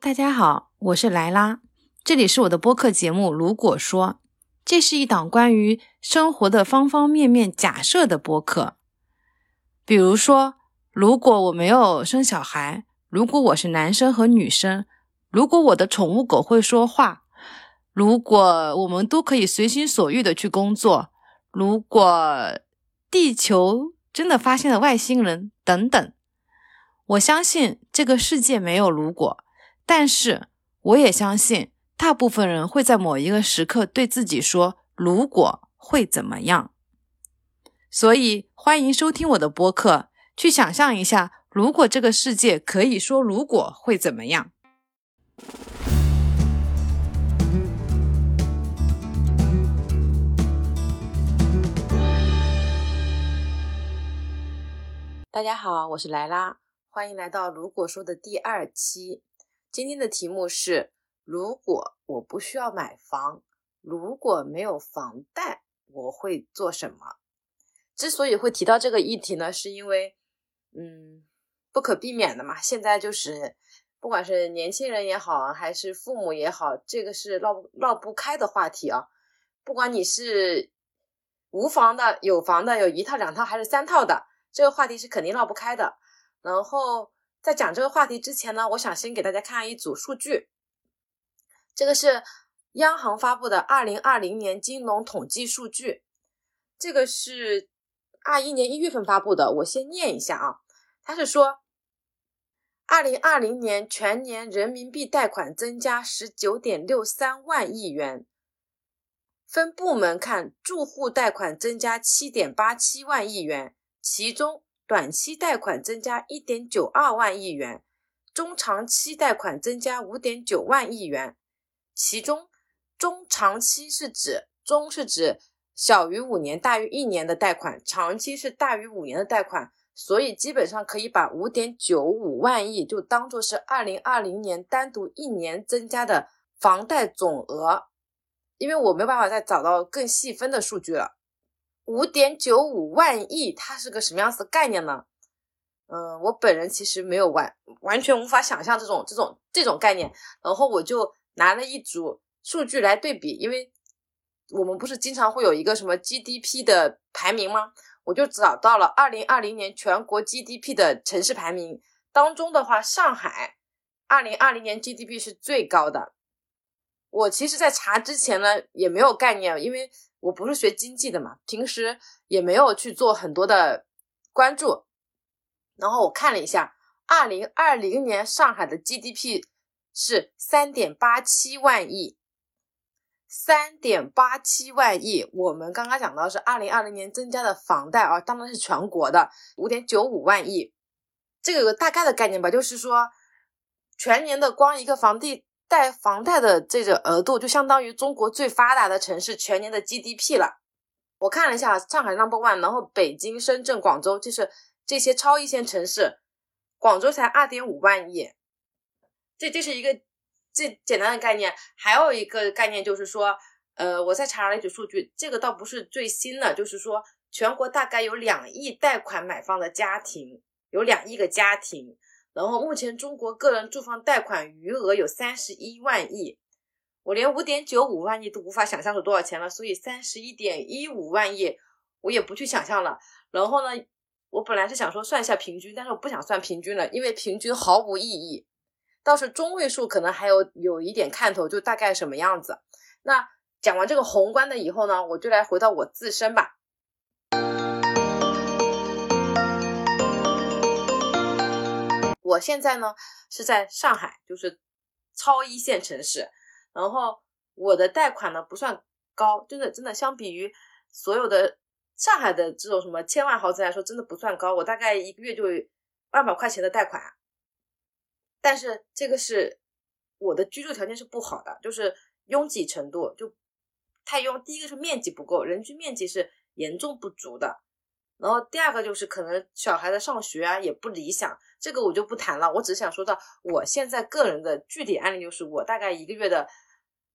[0.00, 1.58] 大家好，我是莱拉，
[2.04, 4.06] 这里是我的播客节目《如果说》，
[4.64, 8.76] 这是一档关于生活的方方面面假设的播客。
[9.84, 10.54] 比如说，
[10.92, 14.86] 如果我没有生小孩，如果我是男生和女生，
[15.30, 17.24] 如果我的宠物狗会说话，
[17.92, 21.08] 如果我们都可以随心所欲的去工作，
[21.50, 22.56] 如果
[23.10, 26.12] 地球真的发现了外星人等等，
[27.06, 29.38] 我相信这个世界没有如果。
[29.90, 30.48] 但是，
[30.82, 36.72] 我也相信，大部分人会在某一个时刻对自己说：“如果会怎么样？”
[37.90, 44.50] 所以，欢迎收听我的播客，去想象一下，如果这个世界可以说“如果会怎么样”。
[55.32, 56.58] 大家好，我是莱拉，
[56.90, 59.22] 欢迎来到《如果说》的第二期。
[59.70, 60.92] 今天的题目是：
[61.24, 63.42] 如果我不需要买房，
[63.82, 67.16] 如果没有房贷，我会做什么？
[67.94, 70.16] 之所以会提到这个议题呢，是因为，
[70.74, 71.22] 嗯，
[71.70, 72.58] 不可避免的嘛。
[72.60, 73.56] 现在就是，
[74.00, 79.08] 不管是年轻人也好，还是父母也好，这个是绕绕不开的话题啊。
[79.64, 80.70] 不管你是
[81.50, 85.98] 无房的、有房的、有一套、两套还是三套的，这个话题是肯定绕不开的。
[86.40, 87.12] 然后。
[87.48, 90.50] 在讲这个话题之前呢，我想先给大家看一组数据。
[91.74, 92.22] 这个是
[92.72, 96.02] 央行发布的二零二零年金融统计数据，
[96.78, 97.70] 这个是
[98.22, 99.50] 二一年一月份发布的。
[99.50, 100.60] 我先念一下啊，
[101.02, 101.60] 它是说，
[102.84, 108.26] 二零二零年全年人民币贷款增加十九点六三万亿元，
[109.46, 114.62] 分部门看，住户贷款增加七点八七万亿元，其中。
[114.88, 117.82] 短期贷款增加一点九二万亿元，
[118.32, 121.36] 中长期贷款增加五点九万亿元。
[121.94, 122.48] 其中，
[122.96, 125.38] 中长期是指中是指
[125.74, 129.70] 小于五年、大于一年的贷款，长期是大于五年的贷款。
[129.94, 137.88] 所以，基本上可以把五点九五万亿就当做是二零二零年单独一年增加的房贷总额，
[138.56, 141.17] 因为我没办法再找到更细分的数据了。
[141.88, 145.04] 五点九五万亿，它是个什么样子的概念呢？
[145.86, 150.12] 嗯，我本人其实没有完完全无法想象这种这种这种概念，
[150.42, 153.72] 然后我就拿了一组数据来对比，因为
[154.50, 157.72] 我们不是经常会有一个什么 GDP 的排名吗？
[158.04, 161.80] 我就找到了二零二零年全国 GDP 的城市排名
[162.12, 163.56] 当中的话，上海
[164.08, 166.12] 二零二零年 GDP 是最高的。
[167.08, 169.90] 我其实，在查之前呢，也没有概念，因为。
[170.20, 173.86] 我不是学经济的嘛，平时也没有去做很多的
[174.32, 174.84] 关注。
[175.76, 176.74] 然后我看了一下，
[177.06, 179.44] 二零二零年上海的 GDP
[179.94, 182.18] 是三点八七万亿，
[183.28, 185.28] 三点八七万亿。
[185.32, 190.72] 我们刚刚讲到是二零二零年增加的房贷啊，当然是全国的五点九五万亿。
[191.40, 193.08] 这个有个大概的概念吧，就是说
[193.96, 195.44] 全年的光一个房地。
[195.68, 200.62] 贷房贷的这个额度就相当于中国最发达的城市全年的 GDP 了。
[201.18, 204.50] 我看了一下，上海 Number One，然后北京、深圳、广州就是
[204.86, 206.20] 这些超一线城市，
[206.78, 208.30] 广州才二点五万亿。
[209.36, 210.00] 这这是一个
[210.52, 211.54] 最简单的概念。
[211.76, 213.36] 还有一个概念就是说，
[213.74, 220.40] 呃，我在查了一组数据，这个倒不是最新的，就是说全国大概有两亿贷款买房的家庭，
[220.70, 221.98] 有两亿个家庭。
[222.38, 226.38] 然后目前中国个人住房贷款余额有三十一万亿，
[227.02, 231.56] 我连五点九五万亿都无法想象是多少钱了，所以三十一点一五万亿
[232.00, 233.00] 我也不去想象了。
[233.32, 233.84] 然后呢，
[234.30, 238.46] 我本来是想说算一下平均，但是我不想算平均了，因为平均毫无意义。
[239.02, 242.60] 倒是中位数可能还有有一点看头，就大概什么样子。
[243.02, 243.28] 那
[243.60, 246.57] 讲完这个宏观的以后呢，我就来回到我自身吧。
[252.28, 252.94] 我现在呢
[253.30, 254.60] 是在上海，就是
[255.14, 256.28] 超一线城市，
[256.74, 257.22] 然后
[257.54, 258.84] 我的贷款呢不算
[259.14, 260.52] 高，真的真的相比于
[260.90, 261.58] 所有的
[261.96, 264.54] 上海的这种什么千万豪宅来说，真的不算高。
[264.54, 265.44] 我大概一个月就
[266.10, 267.02] 万把块钱的贷款，
[268.42, 269.58] 但是这个是
[270.18, 271.94] 我的居住条件是不好的，就是
[272.26, 273.34] 拥挤程度就
[274.04, 274.42] 太拥。
[274.44, 277.62] 第一个是面积不够，人均面积是严重不足的。
[278.18, 282.52] 然后第二个就是可能小孩的上学啊也不理想，这个我就不谈了。
[282.52, 286.46] 我只是想说到我现在个人的具体案例，就是我大概一个月的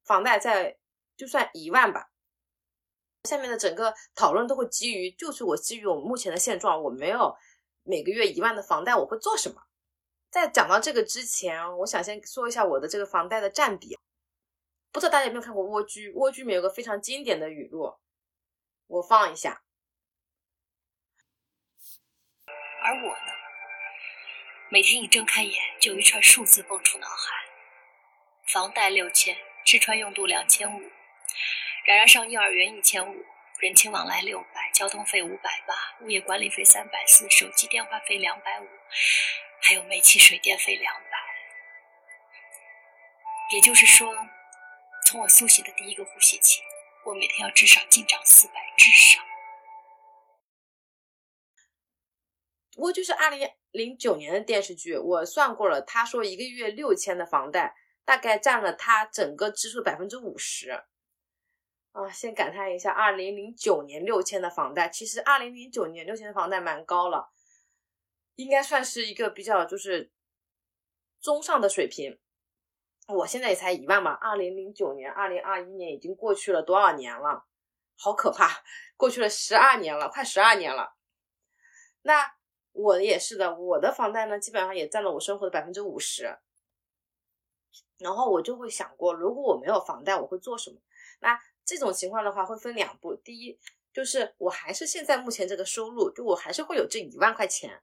[0.06, 0.78] 房贷在
[1.18, 2.10] 就算一万吧。
[3.26, 7.36] 下面的整个讨论都会基于，就是我基于我目前的现状，我没有
[7.84, 9.62] 每个月一万的房贷，我会做什么？
[10.30, 13.98] 在讲到这个之前，我想先说一下我的这个房贷的占比。
[14.92, 16.12] 不知道大家有没有看过《蜗居》？
[16.16, 17.94] 《蜗居》里面有个非常经典的语录，
[18.88, 19.63] 我放一下。
[22.84, 23.34] 而我呢，
[24.70, 27.46] 每天一睁开眼，就有一串数字蹦出脑海：
[28.48, 30.92] 房贷六千，吃穿用度两千五，
[31.86, 33.26] 然然上幼儿园一千五，
[33.60, 38.68] 人情往来六百，交通费五百八，物业管理费三百四，手机电话费两百五。
[39.66, 41.18] 还有煤气水电费两百，
[43.52, 44.14] 也就是说，
[45.06, 46.62] 从我苏醒的第一个呼吸起，
[47.06, 49.22] 我每天要至少进账四百，至少。
[52.76, 60.72] 不过就是二零零九年的电视剧，我算过了，他说一个月六千的房贷，大概占了他整个支出百分之五十。
[61.92, 67.32] 啊，先感叹一下，二零零九年六千的房贷，其实二零零九年六千的房贷蛮高了。
[68.36, 70.12] 应该算是一个比较就是
[71.22, 72.20] 中上的水平。
[73.08, 74.18] 我现在也才一万吧。
[74.20, 77.46] 二零零九年、二零二一年已经过去了多少年了？
[77.96, 78.64] 好可怕，
[78.98, 80.96] 过去了十二年了，快十二年了。
[82.02, 82.34] 那
[82.74, 86.38] 我也是的，我的房贷呢，基本上也占了我生活的百分之五十。
[88.00, 90.78] 然后我就会想过，如果我没有房贷，我会做什么？
[91.22, 93.16] 那这种情况的话，会分两步。
[93.16, 93.58] 第一，
[93.94, 97.82] 就是我还是现在目前这个收入，就我还是会有这一万块钱。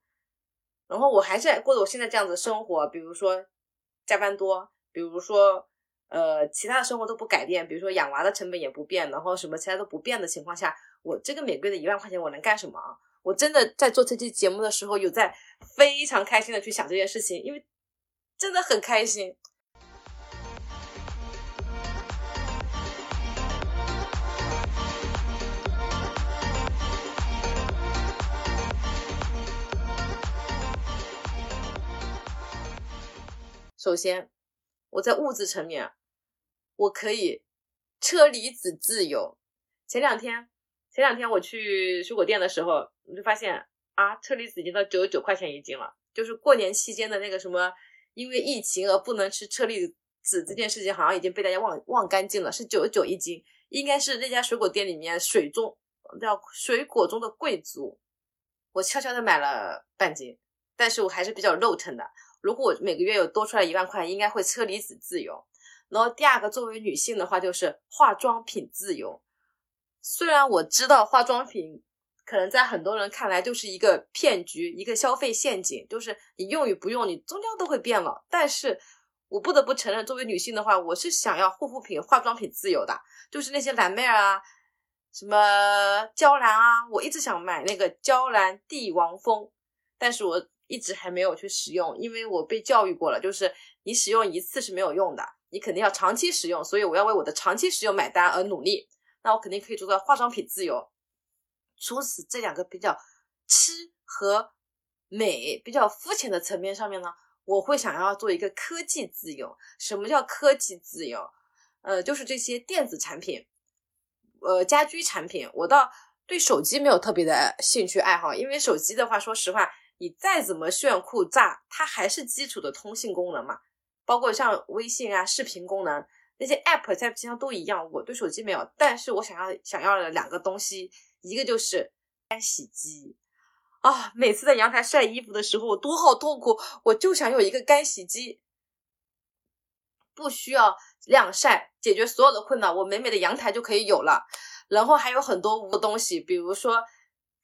[0.86, 3.46] 然后我还是过着我现在这样子的生活，比如说
[4.04, 5.68] 加班多，比如说
[6.08, 12.98] 呃其他的生活都不改变，比如说养娃的成本也不变，然后什么其他都不变的情况下，我这个每个月的一万块钱我能干什么啊？
[13.22, 15.36] 我真的在做这期节目的时候，有在
[15.76, 17.66] 非常开心的去想这件事情，因为
[18.38, 19.36] 真的很开心。
[33.76, 34.30] 首先，
[34.90, 35.92] 我在物质层面，
[36.76, 37.42] 我可以
[37.98, 39.38] 车厘子自由。
[39.86, 40.49] 前两天，
[41.00, 42.72] 前两天我去水果店的时候，
[43.04, 43.54] 我就发现
[43.94, 45.90] 啊，车厘子已经到九十九块钱一斤了。
[46.12, 47.72] 就是过年期间的那个什么，
[48.12, 49.86] 因为疫情而不能吃车厘
[50.22, 52.52] 子这件事情，好像已经被大家忘忘干净了。
[52.52, 55.74] 是九十九一斤，应该是那家水果店里面水中
[56.20, 57.98] 叫水果中的贵族。
[58.72, 60.38] 我悄悄的买了半斤，
[60.76, 62.04] 但是我还是比较肉疼的。
[62.42, 65.42] 如果我每个月有多出来一万块，应该会车厘子自由。
[65.88, 69.22] 然后第二个，作为女性的话，就是化妆品自由。
[70.02, 71.82] 虽然我知道化妆品
[72.24, 78.24] 可能在很多人看来就是一个骗局，一个消费陷阱，就是你用与不用，你终究都会变老。
[78.28, 78.78] 但是
[79.28, 82.98] 我不得不承认，作为女性的话，我是想要护肤品、化妆品自由的。
[83.30, 84.40] 就是那些蓝妹儿啊，
[85.12, 89.50] 什么娇兰啊，我一直想买那个娇兰帝王蜂，
[89.98, 90.48] 但是我。
[90.70, 93.52] 一直还没有去使用，因为我被教育过了，就是
[93.82, 98.88] 你使用一次是没有用的，你肯定要长期使用，所以我要为我的长期使用买单而努力。
[99.22, 100.90] 那我肯定可以做到化妆品自由。
[101.76, 102.96] 除此这两个比较
[103.46, 103.72] 吃
[104.04, 104.52] 和
[105.08, 107.12] 美比较肤浅的层面上面呢，
[107.44, 109.56] 我会想要做一个科技自由。
[109.78, 111.30] 什么叫科技自由？
[111.82, 113.46] 呃，就是这些电子产品，
[114.40, 115.48] 呃，家居产品。
[115.54, 115.90] 我倒
[116.26, 119.70] 对手机没有特别的兴趣爱好，因为手机的话，说实话。
[120.02, 123.60] 你再怎么炫酷炸，它还是基础的通信功能嘛，
[124.06, 126.06] 包括像微信啊、视频功能
[126.40, 127.88] 那些 app 在平常都一样。
[127.92, 131.92] 我对手机没有，但是我想要想要的两个东西，一个就是
[132.28, 133.14] 干洗机
[133.82, 138.40] 啊，每次在阳台晒衣服的时候，我多好痛苦，我就想有一个干洗机，
[140.14, 144.26] 不需要晾晒，解决所有的困难，我美美的阳台就可以有了。
[144.68, 146.82] 然后还有很多无东西，比如说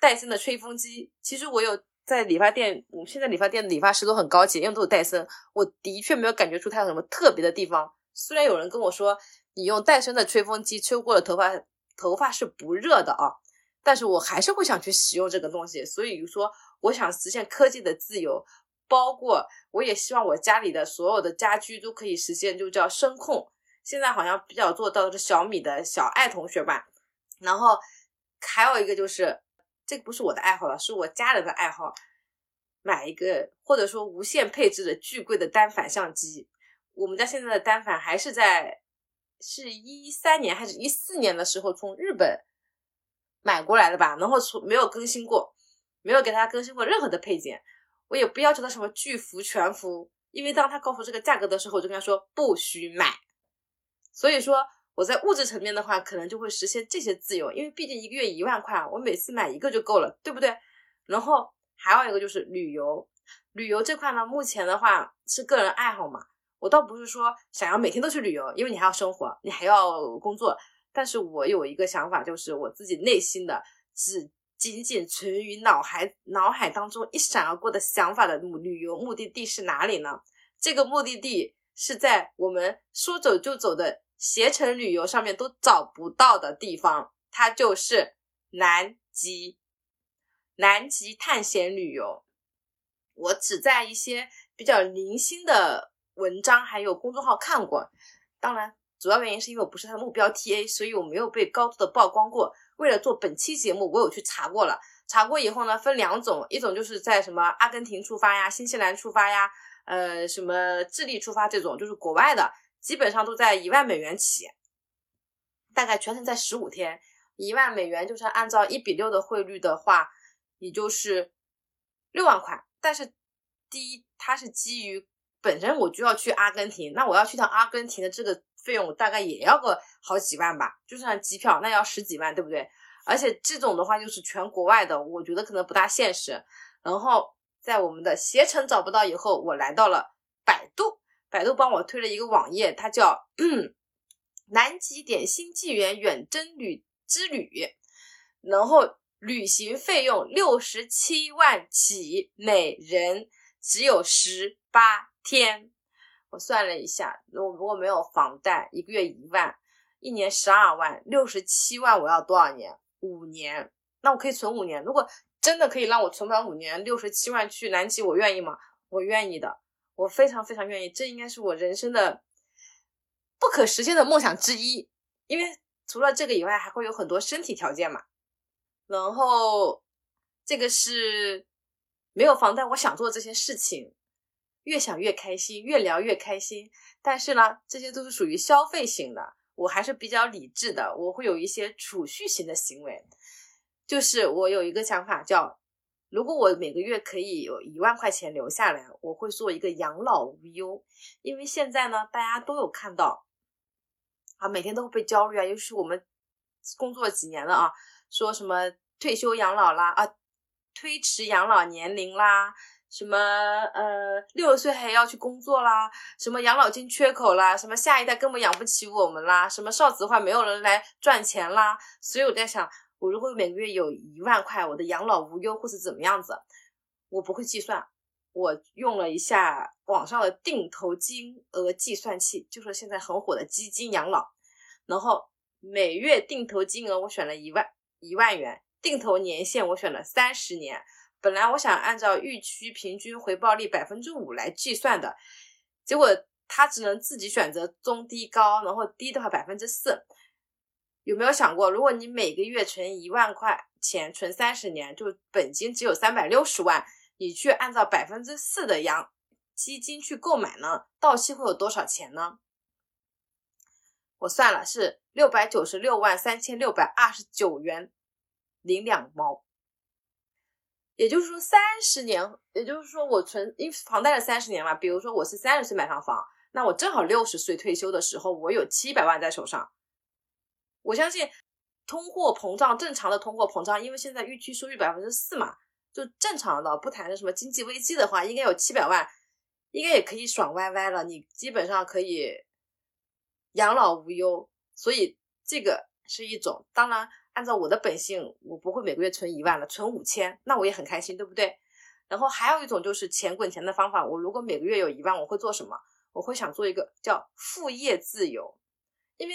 [0.01, 1.79] 戴森的吹风机，其实我有。
[2.07, 5.27] 在理发店，我们现在理发店的理发师都很高级，因为都是戴森。
[5.53, 7.93] 我的确没有感觉出它有什么特别的地方。
[8.17, 9.17] 虽然有人跟我说，
[9.55, 11.53] 你用戴森的吹风机吹过的头发，
[11.97, 13.37] 头发是不热的啊，
[13.83, 15.85] 但是我还是会想去使用这个东西。
[15.85, 18.43] 所以说，我想实现科技的自由，
[18.89, 23.53] 包括我也希望我家里的所有的家居都可以实现，就叫声控。
[23.85, 26.89] 现在好像比较做到的是小米的小爱同学吧。
[27.39, 27.79] 然后
[28.41, 29.41] 还有一个就是。
[29.89, 31.95] 这个不是我的爱好了，是我家人的爱好。
[32.83, 36.49] 买一个或者说无线配置的巨贵的单反相机。
[36.97, 38.81] 我们家现在的单反还是在
[39.41, 42.41] 是一三年还是一四年的时候从日本
[43.43, 44.17] 买过来的吧？
[44.17, 45.55] 然后从没有更新过，
[46.03, 47.63] 没有给他更新过任何的配件。
[48.09, 53.07] 我也不要求他什么巨幅全幅，因为当他告诉这个价格的时候，我就跟他说不许买。
[54.13, 54.67] 所以说。
[54.97, 60.57] 我在物质层面的话，可能就会实现这些自由，因为毕竟一个月一万块，我每次买一个就够了，对不对？
[61.05, 63.07] 然后还有一个就是旅游，
[63.53, 66.25] 旅游这块呢，目前的话是个人爱好嘛，
[66.59, 70.57] 我倒不是说想要每天都去旅游，因为你还要生活，你还要工作。
[70.93, 73.63] 但是我有一个想法，就是我自己内心的
[73.95, 80.21] 只仅仅存于脑海脑海当中一闪而过的想法的旅游目的地是哪里呢？
[80.59, 88.17] 这个目的地是在我们说走就走的携程旅游上面都找不到的地方，它就是
[88.51, 89.59] 南极，
[90.55, 92.25] 南极探险旅游。
[93.13, 97.91] 我只在一些比较零星的文章还有公众号看过，
[98.39, 102.53] 当然主要原因是因为我不是他的目标 TA，所以我没有被高度的曝光过。
[102.77, 109.51] 为了做本期节目，我有去查过了，查过以后呢，分两种，一种就是在什么阿根廷出发呀、新西兰出发呀、
[109.87, 114.47] 呃什么智利出发这种，就是国外的，基本上都在一万美元起，
[115.73, 117.01] 大概全程在十五天，
[117.37, 120.09] 一万美元就是按照一比六的汇率的话，
[120.59, 121.33] 也就是
[122.13, 122.63] 六万块。
[122.81, 123.13] 但是，
[123.71, 125.07] 第一，它是基于
[125.47, 132.69] 本身我就要去阿根廷，那我要去趟阿根廷的这个费用大概也要个好几万吧，就算机票那要十几万，对不对？
[133.05, 136.43] 而且这种的话又是全国外的，我觉得可能不大现实。
[136.83, 140.13] 然后在我们的携程找不到以后，我来到了
[140.45, 140.99] 百度，
[141.31, 143.29] 百度帮我推了一个网页，它叫
[144.47, 147.49] 南极点星纪元远征旅之旅，
[148.41, 148.97] 然后。
[149.19, 153.27] 旅行费用六十七万起，每人
[153.63, 155.71] 只有十八天。
[156.31, 159.55] 我算了一下，我如果没有房贷，一个月一万，
[160.01, 162.77] 一年十二万，六十七万，我要多少年？
[163.01, 163.73] 五年。
[164.03, 164.83] 那我可以存五年。
[164.85, 165.09] 如果
[165.41, 168.57] 真的可以让我存满五年，六十七万去南极，我愿意吗？
[168.89, 169.61] 我愿意的，
[169.95, 170.91] 我非常非常愿意。
[170.91, 172.23] 这应该是我人生的
[173.39, 174.89] 不可实现的梦想之一。
[175.27, 178.03] 因为除了这个以外，还会有很多身体条件嘛。
[178.87, 179.83] 然后，
[180.45, 181.47] 这个是
[182.13, 183.93] 没有房贷，我想做这些事情，
[184.67, 186.69] 越想越开心，越聊越开心。
[187.01, 189.23] 但是呢，这些都是属于消费型的，
[189.55, 193.05] 我还是比较理智的，我会有一些储蓄型的行为。
[193.87, 195.61] 就是我有一个想法，叫
[196.09, 200.85] 如果我每个月可以有一万块钱留下来，我会做一个养老无忧。
[201.23, 203.25] 因为现在呢，大家都有看到
[204.39, 206.05] 啊，每天都会被焦虑啊，尤其是我们
[206.77, 207.71] 工作几年了啊。
[208.11, 210.07] 说什么退休养老啦啊，
[210.75, 212.53] 推迟养老年龄啦，
[212.97, 221.77] 什么呃六十岁还要去工作啦，什么养老金缺口啦，什么下一代根本养不起我们啦，什么少子化没有人来赚钱啦。
[222.01, 222.67] 所以我在想，
[222.99, 226.33] 我如果每个月有一万块，我的养老无忧或是怎么样子，
[227.11, 227.87] 我不会计算，
[228.33, 234.27] 我用了一下网上的定投金额计算器，就是现在很火的基金养老，
[234.87, 235.23] 然后
[235.61, 237.67] 每月定投金额我选了一万。
[237.99, 240.81] 一万元定投年限，我选了三十年。
[241.21, 245.17] 本来我想按照预期平均回报率百分之五来计算的，
[245.85, 246.09] 结果
[246.47, 250.05] 他只能自己选择中低高，然后低的话百分之四。
[251.05, 256.85] 有没有想过，如果你每个月存一万块钱，存三十年，就本金只有三百六十万，
[257.17, 259.11] 你去按照百分之四的养
[259.55, 262.41] 基金去购买呢，到期会有多少钱呢？
[264.19, 267.91] 我算了，是六百九十六万三千六百二十九元
[268.63, 269.46] 零两毛。
[270.97, 272.23] 也就是说，三十年，
[272.53, 274.75] 也就是说，我存因为房贷了三十年嘛。
[274.75, 276.23] 比如说，我是三十岁买上房，
[276.53, 279.71] 那我正好六十岁退休的时候，我有七百万在手上。
[280.83, 281.29] 我相信，
[281.87, 285.57] 通货膨胀正常的通货膨胀，因为现在预期收益百分之四嘛，
[285.93, 289.07] 就正常的，不谈什么经济危机的话，应该有七百万，
[289.71, 291.05] 应该也可以爽歪歪了。
[291.05, 292.45] 你基本上可以。
[293.57, 296.67] 养老无忧，所以这个是一种。
[296.75, 301.59] 当然，按照我的本性，我不会每个月存一万了，存五千，那我也很开心，对不对？
[302.09, 304.03] 然后还有一种就是钱滚钱的方法。
[304.03, 305.79] 我如果每个月有一万，我会做什么？
[306.13, 308.57] 我会想做一个叫副业自由，
[309.19, 309.35] 因为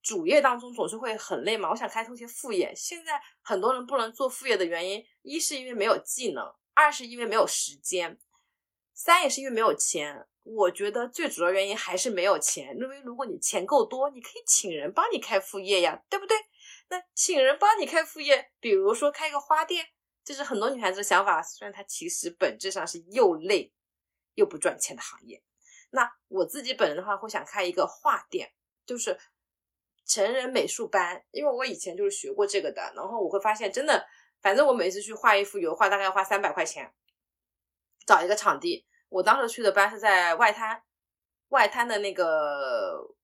[0.00, 1.68] 主业当中总是会很累嘛。
[1.70, 2.72] 我想开通些副业。
[2.76, 8.16] 现在很多人不能做副业的原因，一是因为没有技能，二是因为没有时间，
[8.94, 10.24] 三也是因为没有钱。
[10.44, 16.36] 我觉得最主要原因还是没有钱，因为如果你钱够多，你可以请人帮你开副业呀，对不对？
[17.22, 19.88] 请人帮你开副业，比如说开个花店，
[20.24, 21.42] 这是很多女孩子的想法。
[21.42, 23.74] 虽然它其实本质上是又累
[24.36, 25.42] 又不赚钱的行业。
[25.90, 28.50] 那我自己本人的话，会想开一个画店，
[28.86, 29.20] 就是
[30.06, 32.90] 成人美术班，因为我以前就是学过这个的。
[32.96, 34.08] 然后我会发现，真的，
[34.40, 36.90] 反正我每次去画一幅油画，大概要花三百块钱，
[38.06, 38.86] 找一个场地。
[39.10, 40.82] 我当时去的班是在外滩，
[41.48, 43.14] 外滩的那个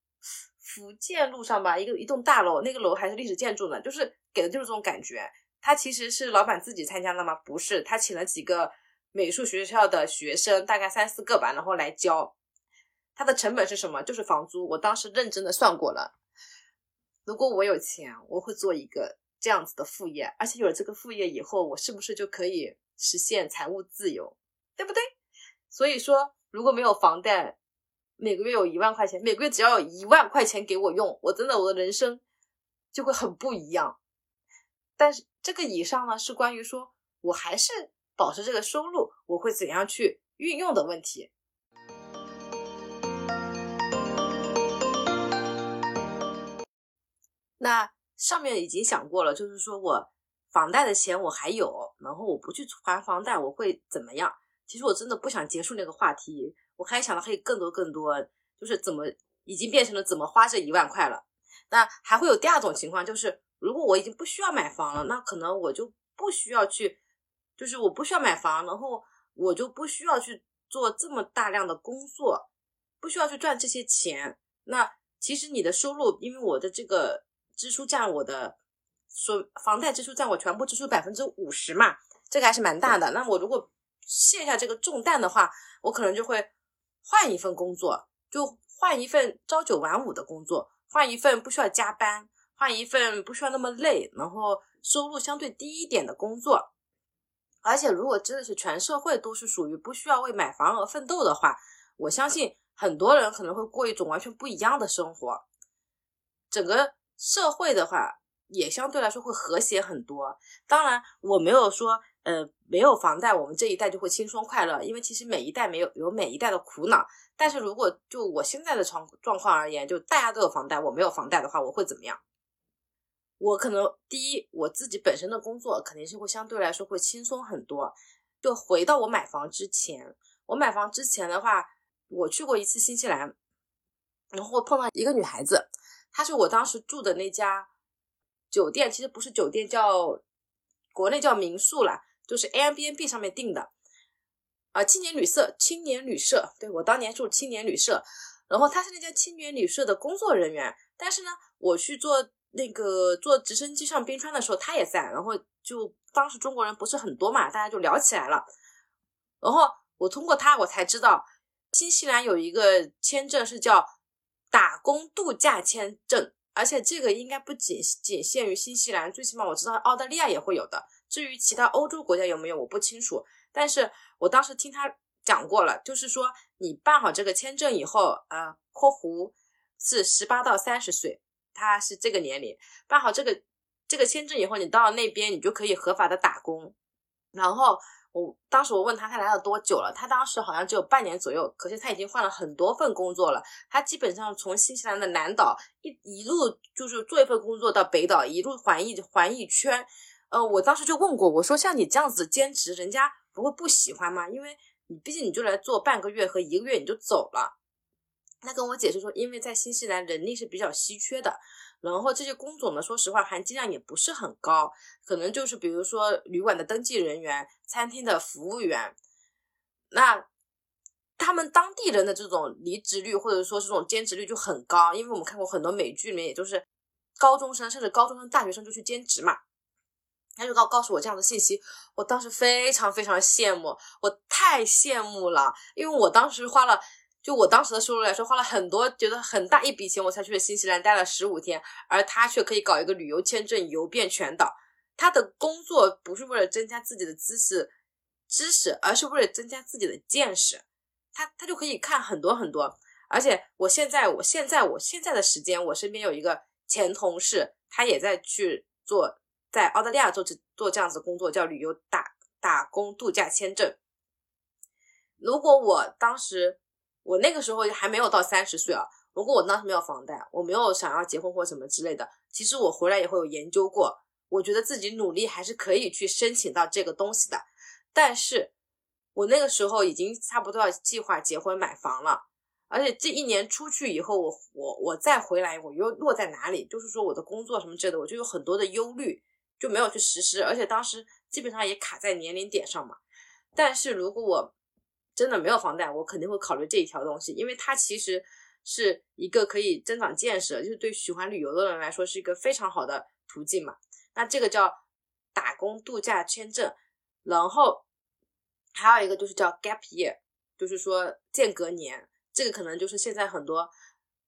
[0.67, 5.31] 福建路上吧，一个一栋大楼，那个楼还是历史建筑呢，就是给的就是这种感觉。
[5.61, 7.37] 他其实是老板自己参加的吗？
[7.37, 8.73] 不是，他请了几个
[9.13, 12.37] 美术学校的学生，大概三四个吧，然后来教。
[13.15, 14.03] 他的成本是什么？
[14.03, 14.69] 就是房租。
[14.69, 16.19] 我当时认真的算过了，
[17.25, 24.37] 如果我有钱，我会做一个这样子的副业，而且有了这个副业以后，我是不是就可以实现财务自由？
[24.77, 25.03] 对不对？
[25.71, 27.57] 所以说，如果没有房贷，
[28.19, 32.19] 每个月有一万块钱，每个月只要有一万块钱给我用，我真的我的人生
[32.91, 33.99] 就会很不一样。
[34.97, 41.31] 但是这个以上呢，是关于说我还是保持这个收入，我会怎样去运用的问题。
[47.59, 50.11] 那上面已经想过了，就是说我
[50.51, 54.35] 房贷的钱我还有，然后我不去还房贷，我会怎么样？
[54.67, 58.15] 其实我真的不想结束那个话题，我还想的可以更多更多，
[58.61, 59.05] 就是怎么
[59.45, 61.25] 已经变成了怎么花这一万块了。
[61.71, 67.01] 那还会有第二种情况，就是如果我已经不需要买房了，那可能我就不需要去，
[67.57, 69.03] 就是我不需要买房，然后
[69.35, 72.51] 我就不需要去做这么大量的工作，
[73.01, 74.39] 不需要去赚这些钱。
[74.65, 77.25] 那其实你的收入，因为我的这个。
[77.57, 78.59] 支出占我的
[79.09, 81.97] 说房贷支出占我全部支出百分之五十嘛，
[82.29, 83.13] 这个还是蛮大的。
[83.13, 86.47] 那我如果卸下这个重担的话，我可能就会
[87.09, 96.73] 换一份工作，就换一份朝九晚五的工作，换一份不需要加班，换一份不需要那么累，然后收入相对低一点的工作。
[97.63, 101.57] 而且如果真的是全社会都是属于不需要为买房而奋斗的话，
[101.97, 105.45] 我相信很多人可能会过一种完全不一样的生活，
[106.51, 106.95] 整个。
[107.19, 110.39] 社会的话，也相对来说会和谐很多。
[110.67, 114.83] 当然，我没有说，呃，没有房贷，我们这一代就会轻松快乐。
[114.83, 117.07] 因为其实每一代没有有每一代的苦恼。
[117.37, 122.19] 但是如果就我现在的状状况而言，就大家都有房贷，我没有房贷的话，我会怎么样？
[123.39, 127.95] 我可能第一，我自己本身的工作肯定是会相对来说会轻松很多。
[128.43, 130.17] 就回到我买房之前，
[130.47, 131.65] 我买房之前的话，
[132.09, 133.37] 我去过一次新西兰，
[134.31, 135.69] 然后碰到一个女孩子。
[136.11, 137.69] 她是我当时住的那家
[138.51, 140.21] 酒店，其实不是酒店，叫
[140.93, 143.71] 国内叫民宿啦，就是 Airbnb 上面订的，
[144.73, 148.03] 啊，青年旅社，青年旅社，对我当年住青年旅社，
[148.49, 158.45] 然后他是那家青年旅社的工作人员，但是呢，我去坐那个坐直升机上冰川的时候，他也在，然后就当时中国人不是很多嘛，大家就聊起来了，
[159.41, 161.25] 然后我通过他我才知道，
[161.73, 163.87] 新西兰有一个签证是叫。
[164.49, 170.87] 打工度假签证，而且这个应该不仅仅限于新西兰，最起码我知道澳大利亚也会有的。
[171.09, 173.25] 至于其他欧洲国家有没有，我不清楚。
[173.53, 179.33] 但是我当时听他讲过了，就是说你办好这个签证以后，呃，括弧
[179.79, 181.21] 是十八到三十岁，
[181.55, 183.43] 他是这个年龄，办好这个
[183.89, 186.75] 这个签证以后，你到了那边，你就可以合法的打工，
[187.33, 187.79] 然后。
[188.13, 193.43] 我当时我问他他来了多久了，他当时好像只有半年左右，可是他已经换了很多份工作了。
[193.69, 199.87] 他基本上从新西兰的南岛一一路就是做一份工作到北岛，一路环一环一圈。
[200.29, 204.29] 呃，我当时就问过，我说像你这样子兼职，人家不会不喜欢吗？
[204.29, 204.57] 因为
[204.89, 207.59] 你毕竟你就来做半个月和一个月你就走了。
[208.41, 211.39] 他跟我解释说，因为在新西兰人力是比较稀缺的。
[211.81, 214.73] 然后这些工种呢，说实话含金量也不是很高，
[215.05, 218.95] 可能就是比如说旅馆的登记人员、餐厅的服务员，
[219.91, 220.27] 那
[221.17, 226.67] 他们当地人的这种离职率或者说这种兼职率就很高，因为我们看过很多美剧里面，也就是
[227.19, 229.37] 高中生甚至高中生、大学生就去兼职嘛。
[230.37, 231.61] 他就告告诉我这样的信息，
[231.95, 236.79] 我当时非常非常羡慕，我太羡慕了，因为我当时花了。
[237.23, 244.55] 就我当时的收入来说，花了很多，觉得很大一笔钱，我才去了新西兰待了十五天，而他却可以搞一个旅游签证，游遍全岛。
[244.97, 247.69] 他的工作不是为了增加自己的知识
[248.29, 250.63] 知识，而是为了增加自己的见识。
[251.13, 252.79] 他他就可以看很多很多。
[253.09, 259.19] 而且我现在，我现在，我现在的时间，我身边有一个前同事，他也在去做，
[259.57, 262.05] 在澳大利亚做这做这样子工作，叫旅游打
[262.41, 263.75] 打工度假签证。
[265.17, 266.61] 如果我当时。
[267.09, 268.83] 我那个时候还没有到三十岁啊。
[269.13, 273.97] 如果我当时没有房贷，我没有想要结婚或什么之类的，其实我回来以后有研究过。
[274.29, 277.39] 我觉得自己努力还是可以去申请到这个东西的。
[277.93, 278.53] 但是，
[279.13, 282.23] 我那个时候已经差不多要计划结婚买房了。
[282.67, 286.67] 而且这一年出去以后，我我我再回来，我又落在哪里？
[286.67, 289.23] 就是说我的工作什么之类的，我就有很多的忧虑，
[289.59, 290.43] 就没有去实施。
[290.43, 292.97] 而且当时基本上也卡在年龄点上嘛。
[293.55, 294.55] 但是如果我
[295.15, 298.23] 真的没有房贷，我肯定会考虑这一条东西，因为它其实
[298.65, 303.77] 是一个可以增长见识，就是对喜欢旅游的人来说是一个非常好的途径嘛。
[304.15, 304.71] 那这个叫
[305.33, 306.71] 打工度假签证，
[307.23, 307.87] 然后
[308.75, 310.19] 还有一个就是叫 gap year，
[310.59, 313.71] 就是说间隔年，这个可能就是现在很多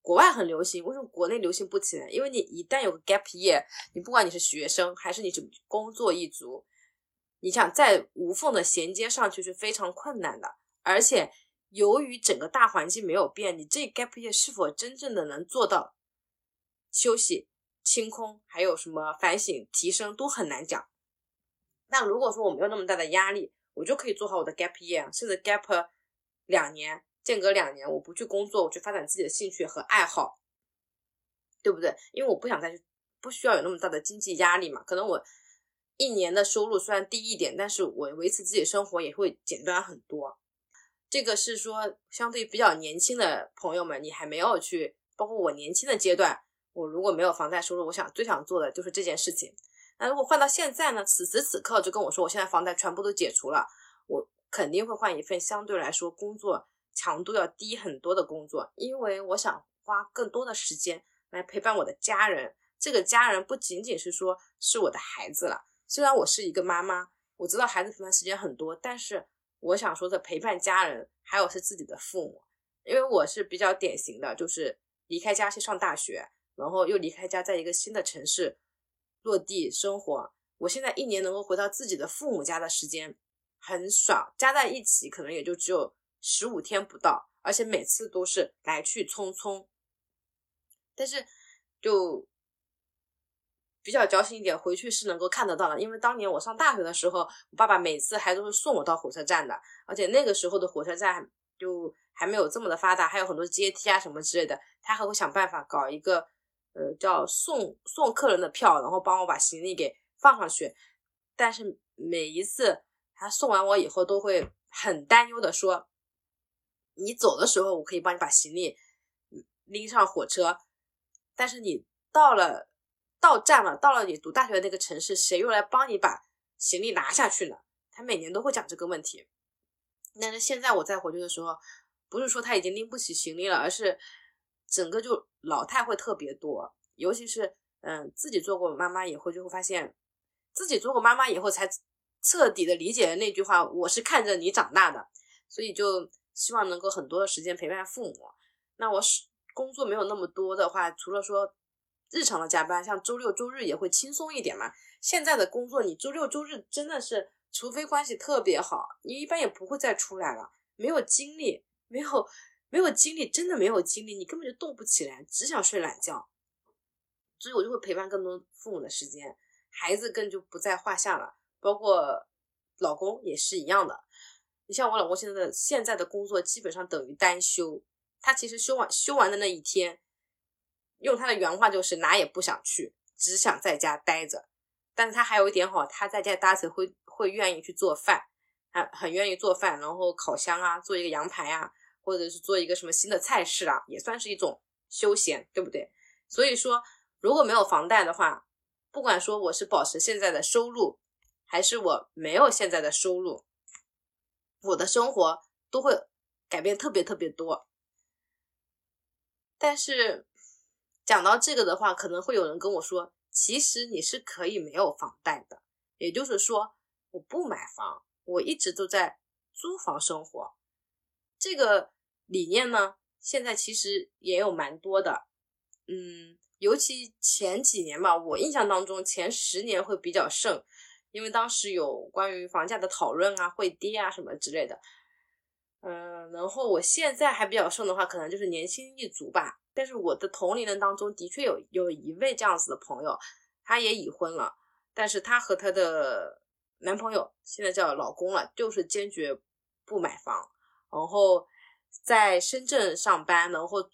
[0.03, 2.09] 国外很流行，为什么国内流行不起来？
[2.11, 6.65] 因为你一旦有个 gap year，你不管你是学生还是你是工作一族，
[7.41, 11.31] 你想再无缝的衔接上去是非常困难的，而且。
[11.71, 15.95] 由于整个大环境没有变，你这 gap year 是否真正的能做到
[16.91, 17.47] 休息、
[17.83, 20.89] 清空，还有什么反省、提升，都很难讲。
[21.89, 25.91] 那如果说我没有那么大的压力，我就可以做好我的 gap year，甚至 gap
[26.47, 30.39] 两年，间隔两年，我不去工作，我去发展自己的兴趣和爱好，
[31.63, 31.95] 对不对？
[32.13, 32.83] 因为我不想再去，
[33.21, 34.83] 不需要有那么大的经济压力嘛。
[34.85, 35.23] 可能我
[35.97, 40.39] 一年的收入虽然低一点，但是我维持自己生活也会简单很多。
[41.11, 46.39] 这个是说，相对比较年轻的朋友们，你还没有去，包括我年轻的阶段，
[46.73, 49.55] 我如果没有房贷收入，我想最想做的就是这件事情。
[49.99, 51.05] 那如果换到现在呢？
[51.05, 53.67] 此时此刻就跟我说，我现在房贷全部都解除了，
[54.07, 56.69] 我肯定会换一份相对来说工作
[56.99, 62.57] 强度要低很多的工作，因为我想花更多的时间来陪伴我的家人。
[62.81, 69.29] 这个家人不仅仅是说是我的孩子了，虽然我是一个妈妈，我知道孩子陪伴时间很多，但是。
[69.61, 72.43] 我想说的陪伴家人，还有是自己的父母，
[72.85, 78.57] 因为我是比较典型的，就是离开家去上大学，然后又离开家，在一个新的城市
[79.23, 80.33] 落地生活。
[80.59, 83.17] 我现在一年能够回到自己的父母家的时间
[83.59, 89.67] 很少，加在一起可能也就只有十五天不到，而且每次都是来去匆匆。
[90.95, 91.27] 但是
[91.81, 92.27] 就。
[93.81, 95.81] 比较矫情一点，回去是能够看得到的。
[95.81, 101.27] 因为当年我上大学的时候，我爸爸每次还都是送我到火车站的，而且那个时候的火车站
[101.59, 104.61] 就还没有这么的发达，还有很多阶梯啊什么之类的。
[104.83, 106.19] 他还会想办法搞一个，
[106.75, 110.75] 呃，叫送送客人的票，然后帮我把行李给放上去。
[111.35, 112.83] 但是每一次
[113.15, 115.88] 他送完我以后，都会很担忧的说
[116.99, 118.77] ：“你走的时候，我可以帮你把行李
[119.65, 120.59] 拎上火车，
[121.35, 122.69] 但是你到了。”
[123.21, 126.25] 到站了，到了你读大学的那个城市，谁又来帮你把
[126.57, 127.57] 行李拿下去呢？
[127.91, 129.29] 他每年都会讲这个问题。
[130.21, 131.49] 但是现在我再回去的时候，
[132.09, 133.99] 不是说他已经拎不起行李了，而是
[134.69, 136.73] 整个就老太会特别多。
[136.95, 139.97] 尤其是嗯，自己做过妈妈以后，就会发现
[140.53, 141.69] 自己做过妈妈以后，才
[142.23, 145.09] 彻底的理解了那句话：“我是看着你长大的。”
[145.51, 148.31] 所以就希望能够很多的时间陪伴父母。
[148.77, 151.55] 那我是工作没有那么多的话，除了说。
[152.11, 154.73] 日常的加班，像周六周日也会轻松一点嘛。
[154.99, 160.51] 现在的工作，你周六周日真的是，除非关系特别好，你一般也不会再出来了。
[160.77, 162.27] 没有精力，没有
[162.71, 166.31] 没有精力，真的没有精力，你根本就动不起来，只想睡懒觉。
[167.39, 169.37] 所以我就会陪伴更多父母的时间，
[169.69, 171.37] 孩子更就不在话下了。
[171.61, 172.27] 包括
[172.79, 174.03] 老公也是一样的。
[174.69, 177.83] 你像我老公现在的现在的工作，基本上等于单休。
[178.21, 179.99] 他其实休完休完的那一天。
[180.99, 184.49] 用他的原话就是哪也不想去，只想在家待着。
[184.95, 188.21] 但是他还有一点好，他在家待着会会愿意去做饭，
[188.73, 195.91] 他很愿意做饭，然后烤箱啊，做一个羊排啊，或者是做一个什么新的菜式啊，也算是一种休闲，对不对？
[196.29, 196.83] 所以说，
[197.21, 198.45] 如果没有房贷的话，
[198.91, 200.99] 不管说我是保持现在的收入，
[201.47, 203.45] 还是我没有现在的收入，
[204.61, 205.41] 我的生活
[205.71, 206.07] 都会
[206.49, 207.69] 改变特别特别多。
[209.59, 210.27] 但是。
[211.05, 215.63] 讲到这个的话，可能会有人跟我说，其实你是可以没有房贷的，
[215.97, 216.77] 也就是说，
[217.13, 219.19] 我不买房，我一直都在
[219.55, 220.55] 租房生活。
[221.39, 221.95] 这个
[222.27, 225.27] 理念呢，现在其实也有蛮多的，
[225.87, 230.63] 嗯，尤其前几年吧，我印象当中前十年会比较盛，
[231.11, 234.79] 因为当时有关于房价的讨论啊，会跌啊什么之类的。
[235.81, 239.61] 嗯，然后我现在还比较剩的话，可能就是年轻一族吧。
[239.73, 243.17] 但是我的同龄人当中的确有有一位这样子的朋友，
[243.63, 244.55] 她也已婚了，
[244.93, 246.43] 但是她和她的
[246.79, 249.39] 男朋友现在叫老公了，就是坚决
[249.85, 250.49] 不买房，
[250.91, 251.47] 然后
[252.03, 253.89] 在深圳上班，然后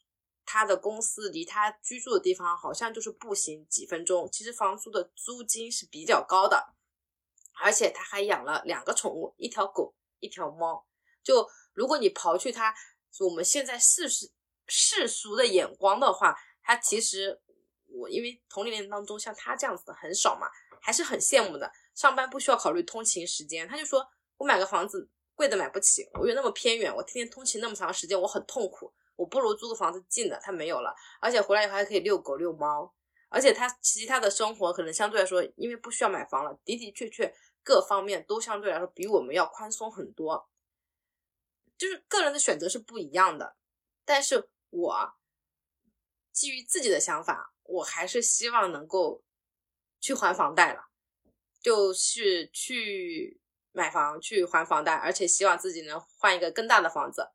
[0.47, 4.29] 他的公司离他居住的地方好像就是步行几分钟。
[4.31, 6.74] 其实房租的租金是比较高的，
[7.63, 10.87] 而且他还养了两个宠物，一条狗，一条猫。
[11.23, 12.75] 就如果你刨去他
[13.21, 14.31] 我们现在世世
[14.67, 17.41] 世俗的眼光的话，他其实
[17.87, 20.49] 我因为同龄人当中像他这样子的很少嘛，
[20.81, 21.71] 还是很羡慕的。
[21.95, 24.05] 上班不需要考虑通勤时间，他就说
[24.37, 30.39] 我买个房子贵的买不起，我又那么偏远，我天天通勤那么长时间，我很痛苦，我不如租个房子近的。
[30.43, 32.93] 他没有了，而且回来以后还可以遛狗遛猫，
[33.35, 40.49] 而且他其他的生活可能相对来说，因为不需要买房了，的的确确各方面都相对来说比我们要宽松很多。
[41.77, 43.57] 就是个人的选择是不一样的，
[44.05, 45.15] 但是我
[46.33, 49.25] 基于自己的想法，我还是希望能够
[50.01, 50.87] 去还房贷了，
[51.61, 53.41] 就是去
[53.73, 57.33] 买房去还房贷，而且希望自己能换一个更大的房子。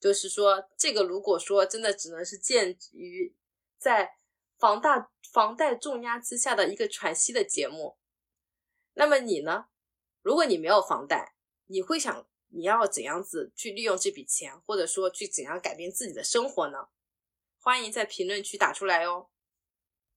[0.00, 3.36] 就是说，这个如果说真的只能是鉴于
[3.78, 4.16] 在
[4.62, 7.98] 房贷房贷重压之下的一个喘息的节目，
[8.92, 9.66] 那么你呢？
[10.20, 11.34] 如果你没有房贷，
[11.66, 12.28] 你会想？
[12.46, 16.90] 你要怎样子去利用这笔钱，或者说去怎样改变自己的生活呢？
[17.58, 19.30] 欢迎在评论区打出来哦。